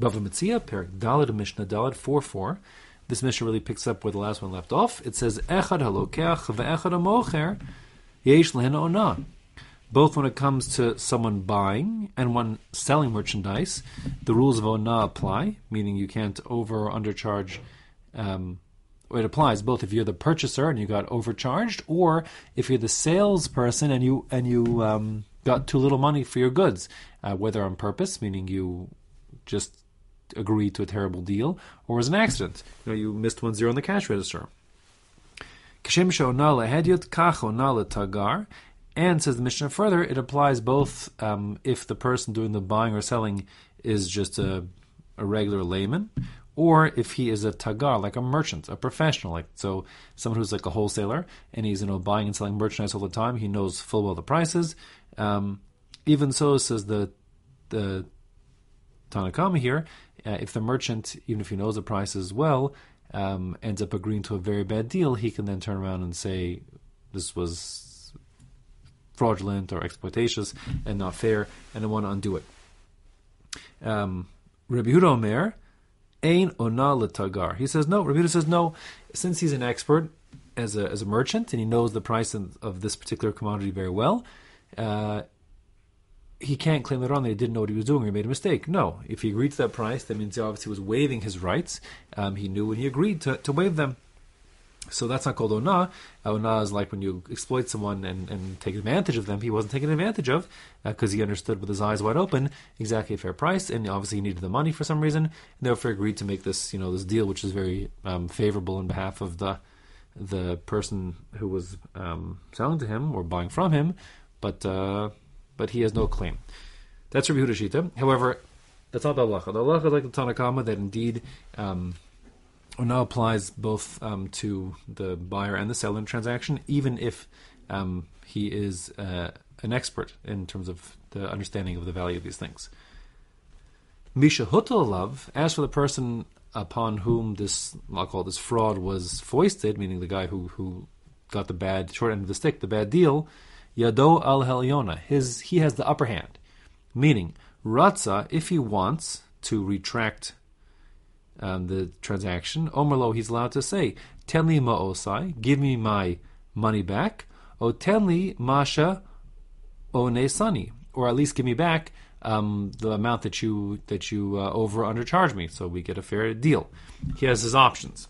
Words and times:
Bava 0.00 0.20
Metzia, 0.20 0.60
Perek 0.60 0.98
Dalad 0.98 1.34
Mishnah 1.34 1.64
Dalad 1.64 1.94
4 1.94 2.20
4. 2.20 2.58
This 3.08 3.22
Mishnah 3.22 3.46
really 3.46 3.60
picks 3.60 3.86
up 3.86 4.04
where 4.04 4.12
the 4.12 4.18
last 4.18 4.42
one 4.42 4.52
left 4.52 4.72
off. 4.72 5.04
It 5.06 5.14
says, 5.14 5.38
Echad 5.48 5.80
halokeach 5.80 6.54
ve'echad 6.54 6.92
hamocher 6.92 7.58
yesh 8.22 8.54
lehen 8.54 8.72
onah. 8.72 9.24
Both 9.90 10.16
when 10.16 10.26
it 10.26 10.34
comes 10.34 10.74
to 10.76 10.98
someone 10.98 11.40
buying 11.40 12.12
and 12.16 12.34
when 12.34 12.58
selling 12.72 13.12
merchandise, 13.12 13.82
the 14.22 14.34
rules 14.34 14.58
of 14.58 14.64
onah 14.64 15.04
apply, 15.04 15.56
meaning 15.70 15.96
you 15.96 16.08
can't 16.08 16.40
over 16.46 16.86
or 16.86 16.92
undercharge. 16.92 17.58
Um, 18.14 18.58
it 19.14 19.24
applies 19.24 19.62
both 19.62 19.84
if 19.84 19.92
you're 19.92 20.04
the 20.04 20.12
purchaser 20.12 20.68
and 20.68 20.78
you 20.78 20.86
got 20.86 21.10
overcharged, 21.10 21.84
or 21.86 22.24
if 22.56 22.68
you're 22.68 22.78
the 22.78 22.88
salesperson 22.88 23.92
and 23.92 24.02
you 24.02 24.26
and 24.32 24.48
you 24.48 24.82
um, 24.82 25.24
got 25.44 25.68
too 25.68 25.78
little 25.78 25.98
money 25.98 26.24
for 26.24 26.40
your 26.40 26.50
goods, 26.50 26.88
uh, 27.22 27.34
whether 27.36 27.62
on 27.62 27.76
purpose, 27.76 28.20
meaning 28.20 28.48
you 28.48 28.88
just 29.46 29.76
agreed 30.36 30.74
to 30.74 30.82
a 30.82 30.86
terrible 30.86 31.22
deal, 31.22 31.58
or 31.86 31.98
as 31.98 32.08
an 32.08 32.14
accident, 32.14 32.62
you 32.84 32.92
know 32.92 32.98
you 32.98 33.12
missed 33.12 33.42
one 33.42 33.54
zero 33.54 33.70
on 33.70 33.76
the 33.76 33.82
cash 33.82 34.08
register. 34.08 34.48
And 38.96 39.22
says 39.22 39.36
the 39.36 39.42
Mishnah 39.42 39.70
further, 39.70 40.02
it 40.02 40.16
applies 40.16 40.60
both 40.60 41.10
um, 41.22 41.58
if 41.62 41.86
the 41.86 41.94
person 41.94 42.32
doing 42.32 42.52
the 42.52 42.62
buying 42.62 42.94
or 42.94 43.02
selling 43.02 43.46
is 43.84 44.08
just 44.08 44.38
a, 44.38 44.64
a 45.18 45.24
regular 45.24 45.62
layman, 45.62 46.08
or 46.56 46.86
if 46.96 47.12
he 47.12 47.28
is 47.28 47.44
a 47.44 47.52
tagar, 47.52 48.00
like 48.00 48.16
a 48.16 48.22
merchant, 48.22 48.70
a 48.70 48.76
professional, 48.76 49.34
like 49.34 49.46
so 49.54 49.84
someone 50.16 50.38
who's 50.38 50.50
like 50.50 50.64
a 50.64 50.70
wholesaler 50.70 51.26
and 51.52 51.66
he's 51.66 51.82
you 51.82 51.86
know 51.86 51.98
buying 51.98 52.26
and 52.26 52.34
selling 52.34 52.56
merchandise 52.56 52.94
all 52.94 53.00
the 53.00 53.10
time, 53.10 53.36
he 53.36 53.46
knows 53.46 53.80
full 53.80 54.04
well 54.04 54.14
the 54.14 54.22
prices. 54.22 54.74
Um, 55.18 55.60
even 56.06 56.32
so, 56.32 56.56
says 56.56 56.86
the 56.86 57.10
the 57.68 58.06
Tanna 59.10 59.30
Kamma 59.30 59.58
here, 59.58 59.84
uh, 60.26 60.38
if 60.40 60.52
the 60.52 60.60
merchant, 60.60 61.16
even 61.26 61.40
if 61.40 61.50
he 61.50 61.56
knows 61.56 61.76
the 61.76 61.82
prices 61.82 62.32
well, 62.32 62.74
um, 63.14 63.56
ends 63.62 63.80
up 63.80 63.94
agreeing 63.94 64.22
to 64.22 64.34
a 64.34 64.38
very 64.38 64.64
bad 64.64 64.88
deal, 64.88 65.14
he 65.14 65.30
can 65.30 65.44
then 65.44 65.60
turn 65.60 65.76
around 65.76 66.02
and 66.02 66.16
say 66.16 66.60
this 67.12 67.36
was 67.36 68.12
fraudulent 69.14 69.72
or 69.72 69.82
exploitatious 69.82 70.52
and 70.84 70.98
not 70.98 71.14
fair, 71.14 71.48
and 71.74 71.84
I 71.84 71.86
want 71.86 72.04
to 72.04 72.10
undo 72.10 72.36
it. 72.36 72.44
Um, 73.82 74.28
Rabbi 74.68 74.90
Huda 74.90 75.04
Omer, 75.04 75.54
Ein 76.22 76.50
ona 76.58 76.96
letagar. 76.96 77.56
He 77.56 77.66
says 77.66 77.86
no. 77.86 78.02
Rabbi 78.02 78.26
says 78.26 78.46
no. 78.46 78.74
Since 79.14 79.40
he's 79.40 79.52
an 79.52 79.62
expert 79.62 80.10
as 80.56 80.76
a 80.76 80.90
as 80.90 81.02
a 81.02 81.06
merchant 81.06 81.52
and 81.52 81.60
he 81.60 81.66
knows 81.66 81.92
the 81.92 82.00
price 82.00 82.34
of, 82.34 82.56
of 82.62 82.80
this 82.80 82.96
particular 82.96 83.32
commodity 83.32 83.70
very 83.70 83.90
well, 83.90 84.24
uh, 84.76 85.22
he 86.38 86.56
can't 86.56 86.84
claim 86.84 87.00
later 87.00 87.14
on 87.14 87.22
that 87.22 87.30
he 87.30 87.34
didn't 87.34 87.54
know 87.54 87.60
what 87.60 87.70
he 87.70 87.76
was 87.76 87.84
doing 87.84 88.02
or 88.02 88.06
he 88.06 88.10
made 88.10 88.26
a 88.26 88.28
mistake. 88.28 88.68
No, 88.68 89.00
if 89.06 89.22
he 89.22 89.30
agreed 89.30 89.52
to 89.52 89.58
that 89.58 89.72
price, 89.72 90.04
that 90.04 90.16
means 90.16 90.36
he 90.36 90.40
obviously 90.40 90.70
was 90.70 90.80
waiving 90.80 91.22
his 91.22 91.38
rights. 91.38 91.80
Um, 92.16 92.36
he 92.36 92.48
knew 92.48 92.66
when 92.66 92.78
he 92.78 92.86
agreed 92.86 93.20
to, 93.22 93.38
to 93.38 93.52
waive 93.52 93.76
them. 93.76 93.96
So 94.90 95.08
that's 95.08 95.26
not 95.26 95.34
called 95.34 95.52
ona. 95.52 95.90
Ona 96.24 96.60
is 96.60 96.72
like 96.72 96.92
when 96.92 97.02
you 97.02 97.22
exploit 97.30 97.68
someone 97.68 98.04
and, 98.04 98.30
and 98.30 98.60
take 98.60 98.76
advantage 98.76 99.16
of 99.16 99.26
them. 99.26 99.40
He 99.40 99.50
wasn't 99.50 99.72
taken 99.72 99.90
advantage 99.90 100.28
of 100.28 100.48
because 100.84 101.12
uh, 101.12 101.16
he 101.16 101.22
understood 101.22 101.60
with 101.60 101.68
his 101.68 101.80
eyes 101.80 102.02
wide 102.02 102.16
open 102.16 102.50
exactly 102.78 103.14
a 103.14 103.18
fair 103.18 103.32
price, 103.32 103.68
and 103.68 103.88
obviously 103.88 104.18
he 104.18 104.22
needed 104.22 104.42
the 104.42 104.48
money 104.48 104.70
for 104.70 104.84
some 104.84 105.00
reason, 105.00 105.24
and 105.24 105.32
therefore 105.60 105.90
agreed 105.90 106.16
to 106.18 106.24
make 106.24 106.44
this 106.44 106.72
you 106.72 106.78
know 106.78 106.92
this 106.92 107.04
deal, 107.04 107.26
which 107.26 107.42
is 107.42 107.50
very 107.50 107.90
um, 108.04 108.28
favorable 108.28 108.78
in 108.78 108.86
behalf 108.86 109.20
of 109.20 109.38
the 109.38 109.58
the 110.14 110.56
person 110.66 111.16
who 111.38 111.48
was 111.48 111.76
um, 111.94 112.40
selling 112.52 112.78
to 112.78 112.86
him 112.86 113.14
or 113.14 113.22
buying 113.22 113.48
from 113.48 113.72
him, 113.72 113.94
but 114.40 114.64
uh, 114.64 115.10
but 115.56 115.70
he 115.70 115.82
has 115.82 115.94
no 115.94 116.06
claim. 116.06 116.38
That's 117.10 117.30
Rabbi 117.30 117.40
Huda 117.40 117.90
However, 117.96 118.38
that's 118.90 119.04
not 119.04 119.16
the 119.16 119.26
halacha. 119.26 119.52
The 119.52 119.60
halacha 119.60 119.90
like 119.90 120.02
the 120.02 120.08
Tanna 120.08 120.34
Kamma 120.34 120.64
that 120.64 120.78
indeed. 120.78 121.22
Um, 121.56 121.94
now 122.78 123.00
applies 123.00 123.50
both 123.50 124.02
um, 124.02 124.28
to 124.28 124.76
the 124.86 125.16
buyer 125.16 125.56
and 125.56 125.70
the 125.70 125.74
seller 125.74 125.98
in 125.98 126.04
transaction, 126.04 126.60
even 126.66 126.98
if 126.98 127.26
um, 127.70 128.06
he 128.26 128.48
is 128.48 128.92
uh, 128.98 129.30
an 129.62 129.72
expert 129.72 130.12
in 130.24 130.46
terms 130.46 130.68
of 130.68 130.96
the 131.10 131.30
understanding 131.30 131.76
of 131.76 131.86
the 131.86 131.92
value 131.92 132.18
of 132.18 132.22
these 132.22 132.36
things. 132.36 132.68
Misha 134.14 134.44
love, 134.50 135.30
as 135.34 135.54
for 135.54 135.60
the 135.62 135.68
person 135.68 136.24
upon 136.54 136.98
whom 136.98 137.34
this, 137.34 137.76
I'll 137.94 138.06
call 138.06 138.24
this 138.24 138.38
fraud 138.38 138.78
was 138.78 139.20
foisted, 139.20 139.78
meaning 139.78 140.00
the 140.00 140.06
guy 140.06 140.26
who, 140.26 140.48
who 140.48 140.88
got 141.30 141.48
the 141.48 141.54
bad 141.54 141.92
short 141.92 142.12
end 142.12 142.22
of 142.22 142.28
the 142.28 142.34
stick, 142.34 142.60
the 142.60 142.66
bad 142.66 142.88
deal, 142.90 143.28
Yado 143.76 144.24
al 144.24 144.44
Helyona, 144.44 144.98
his 144.98 145.40
he 145.40 145.58
has 145.58 145.74
the 145.74 145.86
upper 145.86 146.06
hand. 146.06 146.38
Meaning, 146.94 147.34
Ratza, 147.64 148.26
if 148.30 148.48
he 148.48 148.58
wants 148.58 149.22
to 149.42 149.62
retract 149.62 150.34
um, 151.40 151.66
the 151.66 151.90
transaction, 152.00 152.70
Omerlo, 152.70 153.14
he's 153.14 153.28
allowed 153.28 153.52
to 153.52 153.62
say, 153.62 153.94
Tenli 154.26 154.60
ma'osai, 154.60 155.40
give 155.40 155.58
me 155.58 155.76
my 155.76 156.18
money 156.54 156.82
back, 156.82 157.26
o 157.60 157.72
tenli 157.72 158.38
masha 158.38 159.02
one 159.92 160.28
sani, 160.28 160.72
or 160.92 161.08
at 161.08 161.14
least 161.14 161.34
give 161.34 161.46
me 161.46 161.54
back 161.54 161.92
um, 162.22 162.72
the 162.80 162.90
amount 162.90 163.22
that 163.22 163.40
you 163.42 163.80
that 163.86 164.10
you 164.10 164.38
uh, 164.38 164.50
over 164.50 164.82
undercharge 164.82 165.34
me, 165.34 165.48
so 165.48 165.68
we 165.68 165.82
get 165.82 165.98
a 165.98 166.02
fair 166.02 166.34
deal. 166.34 166.68
He 167.16 167.26
has 167.26 167.42
his 167.42 167.54
options. 167.54 168.08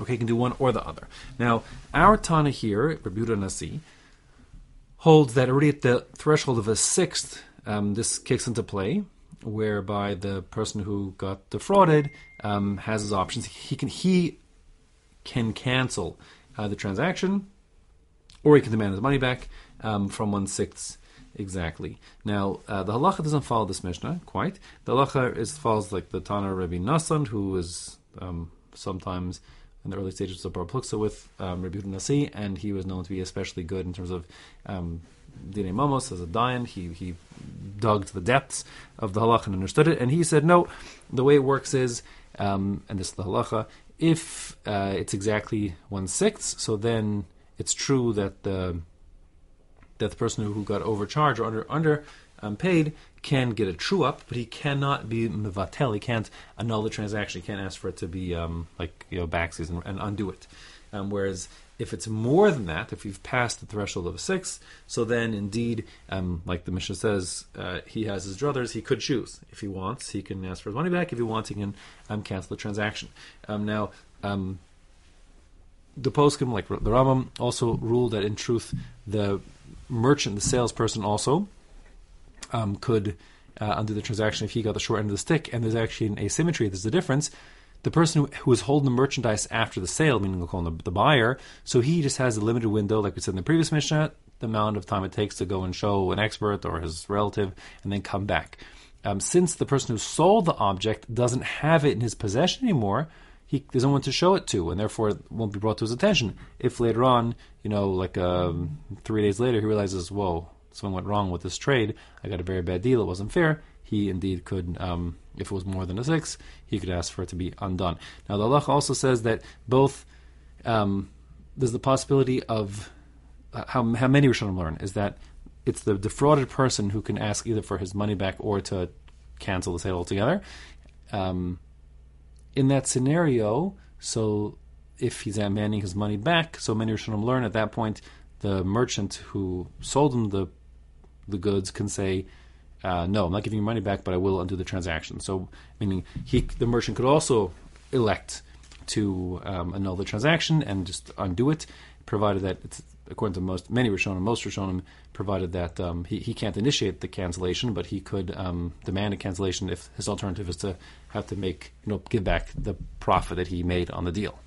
Okay, 0.00 0.12
he 0.12 0.18
can 0.18 0.26
do 0.26 0.36
one 0.36 0.54
or 0.58 0.72
the 0.72 0.84
other. 0.86 1.08
Now, 1.38 1.62
our 1.92 2.16
Tana 2.16 2.50
here, 2.50 2.96
Rebuta 2.96 3.38
Nasi, 3.38 3.80
holds 4.98 5.34
that 5.34 5.48
already 5.48 5.68
at 5.68 5.82
the 5.82 6.06
threshold 6.16 6.58
of 6.58 6.68
a 6.68 6.76
sixth, 6.76 7.42
um, 7.66 7.94
this 7.94 8.18
kicks 8.18 8.46
into 8.46 8.62
play, 8.62 9.04
whereby 9.42 10.14
the 10.14 10.42
person 10.42 10.82
who 10.82 11.14
got 11.18 11.48
defrauded 11.50 12.10
um, 12.42 12.78
has 12.78 13.02
his 13.02 13.12
options. 13.12 13.46
He 13.46 13.76
can 13.76 13.88
he 13.88 14.38
can 15.24 15.52
cancel 15.52 16.18
uh, 16.56 16.68
the 16.68 16.76
transaction, 16.76 17.46
or 18.42 18.56
he 18.56 18.62
can 18.62 18.70
demand 18.70 18.92
his 18.92 19.00
money 19.00 19.18
back 19.18 19.48
um, 19.80 20.08
from 20.08 20.32
one 20.32 20.46
sixth 20.46 20.98
exactly. 21.34 21.98
Now 22.24 22.60
uh, 22.66 22.82
the 22.82 22.94
halacha 22.94 23.22
doesn't 23.22 23.42
follow 23.42 23.66
this 23.66 23.84
mishnah 23.84 24.20
quite. 24.26 24.58
The 24.84 24.92
halacha 24.94 25.36
is 25.36 25.56
follows 25.56 25.92
like 25.92 26.08
the 26.10 26.20
Tana 26.20 26.52
Rabbi 26.52 26.76
Nassan, 26.78 27.28
who 27.28 27.56
is 27.56 27.98
um, 28.18 28.50
sometimes 28.74 29.40
in 29.84 29.90
the 29.90 29.96
early 29.96 30.10
stages 30.10 30.44
of 30.44 30.52
Bar 30.52 30.64
Pluksa 30.64 30.98
with 30.98 31.28
um, 31.38 31.62
Rabbi 31.62 31.80
Nasi, 31.84 32.30
and 32.34 32.58
he 32.58 32.72
was 32.72 32.84
known 32.86 33.04
to 33.04 33.10
be 33.10 33.20
especially 33.20 33.62
good 33.62 33.86
in 33.86 33.92
terms 33.92 34.10
of 34.10 34.26
um, 34.66 35.00
Dine 35.50 35.72
Mamos 35.74 36.10
as 36.12 36.20
a 36.20 36.26
Dayan. 36.26 36.66
He 36.66 36.92
he 36.92 37.14
dug 37.78 38.06
to 38.06 38.14
the 38.14 38.20
depths 38.20 38.64
of 38.98 39.12
the 39.12 39.20
halacha 39.20 39.46
and 39.46 39.54
understood 39.54 39.88
it, 39.88 40.00
and 40.00 40.10
he 40.10 40.24
said, 40.24 40.44
no, 40.44 40.68
the 41.12 41.24
way 41.24 41.36
it 41.36 41.44
works 41.44 41.74
is, 41.74 42.02
um, 42.38 42.82
and 42.88 42.98
this 42.98 43.08
is 43.08 43.14
the 43.14 43.24
halacha, 43.24 43.66
if 43.98 44.56
uh, 44.66 44.94
it's 44.96 45.14
exactly 45.14 45.74
one 45.88 46.08
sixth, 46.08 46.60
so 46.60 46.76
then 46.76 47.24
it's 47.58 47.72
true 47.72 48.12
that 48.12 48.42
the 48.42 48.80
that 49.98 50.10
the 50.10 50.16
person 50.16 50.44
who 50.44 50.64
got 50.64 50.82
overcharged 50.82 51.40
or 51.40 51.44
under 51.44 51.66
under 51.68 52.04
um, 52.40 52.56
paid 52.56 52.92
can 53.22 53.50
get 53.50 53.68
a 53.68 53.72
true 53.72 54.04
up, 54.04 54.22
but 54.28 54.36
he 54.36 54.44
cannot 54.44 55.08
be 55.08 55.28
mevatel. 55.28 55.94
He 55.94 56.00
can't 56.00 56.30
annul 56.56 56.82
the 56.82 56.90
transaction. 56.90 57.40
He 57.40 57.46
can't 57.46 57.60
ask 57.60 57.78
for 57.78 57.88
it 57.88 57.96
to 57.98 58.06
be 58.06 58.34
um, 58.34 58.68
like 58.78 59.06
you 59.10 59.18
know 59.18 59.26
backsies 59.26 59.70
and, 59.70 59.82
and 59.84 59.98
undo 60.00 60.30
it. 60.30 60.46
Um, 60.92 61.10
whereas 61.10 61.48
if 61.78 61.92
it's 61.92 62.08
more 62.08 62.50
than 62.50 62.66
that, 62.66 62.92
if 62.92 63.04
you've 63.04 63.22
passed 63.22 63.60
the 63.60 63.66
threshold 63.66 64.06
of 64.06 64.14
a 64.14 64.18
six, 64.18 64.58
so 64.86 65.04
then 65.04 65.32
indeed, 65.32 65.84
um, 66.08 66.42
like 66.44 66.64
the 66.64 66.72
Mishnah 66.72 66.96
says, 66.96 67.44
uh, 67.56 67.80
he 67.86 68.04
has 68.04 68.24
his 68.24 68.36
druthers. 68.36 68.72
He 68.72 68.82
could 68.82 69.00
choose 69.00 69.40
if 69.50 69.60
he 69.60 69.68
wants. 69.68 70.10
He 70.10 70.22
can 70.22 70.44
ask 70.44 70.62
for 70.62 70.70
his 70.70 70.76
money 70.76 70.90
back. 70.90 71.12
If 71.12 71.18
he 71.18 71.22
wants, 71.22 71.48
he 71.50 71.54
can 71.54 71.74
um, 72.08 72.22
cancel 72.22 72.56
the 72.56 72.60
transaction. 72.60 73.08
Um, 73.46 73.64
now, 73.64 73.90
um, 74.22 74.58
the 75.96 76.10
poskim, 76.10 76.52
like 76.52 76.68
the 76.68 76.78
Rambam, 76.78 77.28
also 77.38 77.74
ruled 77.76 78.12
that 78.12 78.24
in 78.24 78.34
truth 78.34 78.74
the 79.06 79.40
merchant, 79.88 80.34
the 80.34 80.40
salesperson, 80.40 81.04
also 81.04 81.48
um, 82.52 82.76
could 82.76 83.16
uh, 83.60 83.74
undo 83.76 83.94
the 83.94 84.02
transaction 84.02 84.44
if 84.44 84.52
he 84.52 84.62
got 84.62 84.74
the 84.74 84.80
short 84.80 85.00
end 85.00 85.08
of 85.08 85.12
the 85.12 85.18
stick. 85.18 85.52
And 85.52 85.62
there's 85.62 85.74
actually 85.74 86.08
an 86.08 86.18
asymmetry. 86.18 86.68
There's 86.68 86.86
a 86.86 86.90
difference. 86.90 87.30
The 87.84 87.90
person 87.90 88.22
who, 88.22 88.30
who 88.42 88.52
is 88.52 88.62
holding 88.62 88.86
the 88.86 88.90
merchandise 88.90 89.46
after 89.50 89.80
the 89.80 89.86
sale, 89.86 90.18
meaning 90.18 90.38
we'll 90.38 90.48
call 90.48 90.66
him 90.66 90.76
the, 90.76 90.84
the, 90.84 90.90
buyer, 90.90 91.38
so 91.64 91.80
he 91.80 92.02
just 92.02 92.18
has 92.18 92.36
a 92.36 92.40
limited 92.40 92.68
window, 92.68 93.00
like 93.00 93.14
we 93.14 93.20
said 93.20 93.32
in 93.32 93.36
the 93.36 93.42
previous 93.42 93.70
Mishnah, 93.70 94.12
the 94.40 94.46
amount 94.46 94.76
of 94.76 94.86
time 94.86 95.04
it 95.04 95.12
takes 95.12 95.36
to 95.36 95.44
go 95.44 95.62
and 95.62 95.74
show 95.74 96.10
an 96.10 96.18
expert 96.18 96.64
or 96.64 96.80
his 96.80 97.08
relative 97.08 97.52
and 97.82 97.92
then 97.92 98.02
come 98.02 98.26
back. 98.26 98.58
Um, 99.04 99.20
since 99.20 99.54
the 99.54 99.66
person 99.66 99.94
who 99.94 99.98
sold 99.98 100.44
the 100.44 100.54
object 100.54 101.12
doesn't 101.12 101.44
have 101.44 101.84
it 101.84 101.92
in 101.92 102.00
his 102.00 102.14
possession 102.14 102.64
anymore, 102.64 103.08
he 103.48 103.64
no 103.74 103.88
one 103.88 104.02
to 104.02 104.12
show 104.12 104.34
it 104.34 104.46
to, 104.48 104.70
and 104.70 104.78
therefore 104.78 105.08
it 105.08 105.32
won't 105.32 105.54
be 105.54 105.58
brought 105.58 105.78
to 105.78 105.84
his 105.84 105.90
attention. 105.90 106.36
If 106.58 106.80
later 106.80 107.02
on, 107.02 107.34
you 107.62 107.70
know, 107.70 107.88
like 107.88 108.18
um, 108.18 108.78
three 109.04 109.22
days 109.22 109.40
later, 109.40 109.58
he 109.58 109.66
realizes, 109.66 110.12
whoa, 110.12 110.50
something 110.70 110.94
went 110.94 111.06
wrong 111.06 111.30
with 111.30 111.42
this 111.42 111.56
trade. 111.56 111.94
I 112.22 112.28
got 112.28 112.40
a 112.40 112.44
very 112.44 112.60
bad 112.60 112.82
deal. 112.82 113.00
It 113.00 113.06
wasn't 113.06 113.32
fair. 113.32 113.62
He 113.82 114.10
indeed 114.10 114.44
could, 114.44 114.76
um, 114.78 115.16
if 115.38 115.46
it 115.46 115.54
was 115.54 115.64
more 115.64 115.86
than 115.86 115.98
a 115.98 116.04
six, 116.04 116.36
he 116.66 116.78
could 116.78 116.90
ask 116.90 117.10
for 117.10 117.22
it 117.22 117.30
to 117.30 117.36
be 117.36 117.54
undone. 117.58 117.96
Now, 118.28 118.36
the 118.36 118.44
Allah 118.44 118.62
also 118.68 118.92
says 118.92 119.22
that 119.22 119.40
both 119.66 120.04
um, 120.66 121.08
there's 121.56 121.72
the 121.72 121.78
possibility 121.78 122.42
of 122.42 122.90
uh, 123.54 123.64
how 123.66 123.94
how 123.94 124.08
many 124.08 124.28
Rishonim 124.28 124.58
learn 124.58 124.76
is 124.82 124.92
that 124.92 125.16
it's 125.64 125.84
the 125.84 125.96
defrauded 125.96 126.50
person 126.50 126.90
who 126.90 127.00
can 127.00 127.16
ask 127.16 127.46
either 127.46 127.62
for 127.62 127.78
his 127.78 127.94
money 127.94 128.14
back 128.14 128.36
or 128.40 128.60
to 128.60 128.90
cancel 129.38 129.72
the 129.72 129.78
sale 129.78 129.96
altogether. 129.96 130.42
um, 131.12 131.58
in 132.58 132.66
that 132.66 132.88
scenario, 132.88 133.76
so 134.00 134.58
if 134.98 135.20
he's 135.20 135.36
demanding 135.36 135.80
his 135.80 135.94
money 135.94 136.16
back, 136.16 136.58
so 136.58 136.74
many 136.74 136.92
Rishonim 136.92 137.22
learn 137.22 137.44
at 137.44 137.52
that 137.52 137.70
point, 137.70 138.00
the 138.40 138.64
merchant 138.64 139.14
who 139.28 139.68
sold 139.80 140.12
him 140.12 140.30
the 140.30 140.48
the 141.28 141.38
goods 141.38 141.70
can 141.70 141.88
say, 141.88 142.26
uh, 142.82 143.06
"No, 143.06 143.26
I'm 143.26 143.32
not 143.32 143.44
giving 143.44 143.58
you 143.58 143.62
money 143.62 143.80
back, 143.80 144.02
but 144.02 144.12
I 144.12 144.16
will 144.16 144.40
undo 144.40 144.56
the 144.56 144.64
transaction." 144.64 145.20
So, 145.20 145.48
meaning 145.78 146.04
he, 146.24 146.40
the 146.40 146.66
merchant, 146.66 146.96
could 146.96 147.06
also 147.06 147.52
elect 147.92 148.42
to 148.86 149.40
um, 149.44 149.72
annul 149.72 149.94
the 149.94 150.04
transaction 150.04 150.60
and 150.60 150.84
just 150.84 151.12
undo 151.16 151.50
it, 151.50 151.64
provided 152.06 152.42
that 152.42 152.58
it's 152.64 152.82
according 153.10 153.34
to 153.34 153.40
most 153.40 153.70
many 153.70 153.90
Rishonim, 153.90 154.20
most 154.20 154.44
Rishonim, 154.44 154.82
provided 155.12 155.52
that 155.52 155.80
um, 155.80 156.04
he, 156.04 156.18
he 156.18 156.34
can't 156.34 156.56
initiate 156.56 157.00
the 157.00 157.08
cancellation, 157.08 157.72
but 157.72 157.86
he 157.86 158.00
could 158.00 158.34
um, 158.36 158.72
demand 158.84 159.14
a 159.14 159.16
cancellation 159.16 159.70
if 159.70 159.90
his 159.96 160.08
alternative 160.08 160.48
is 160.48 160.56
to 160.56 160.76
have 161.08 161.26
to 161.28 161.36
make 161.36 161.72
you 161.84 161.92
know 161.92 162.02
give 162.08 162.24
back 162.24 162.48
the 162.56 162.74
profit 163.00 163.36
that 163.36 163.48
he 163.48 163.62
made 163.62 163.90
on 163.90 164.04
the 164.04 164.12
deal. 164.12 164.38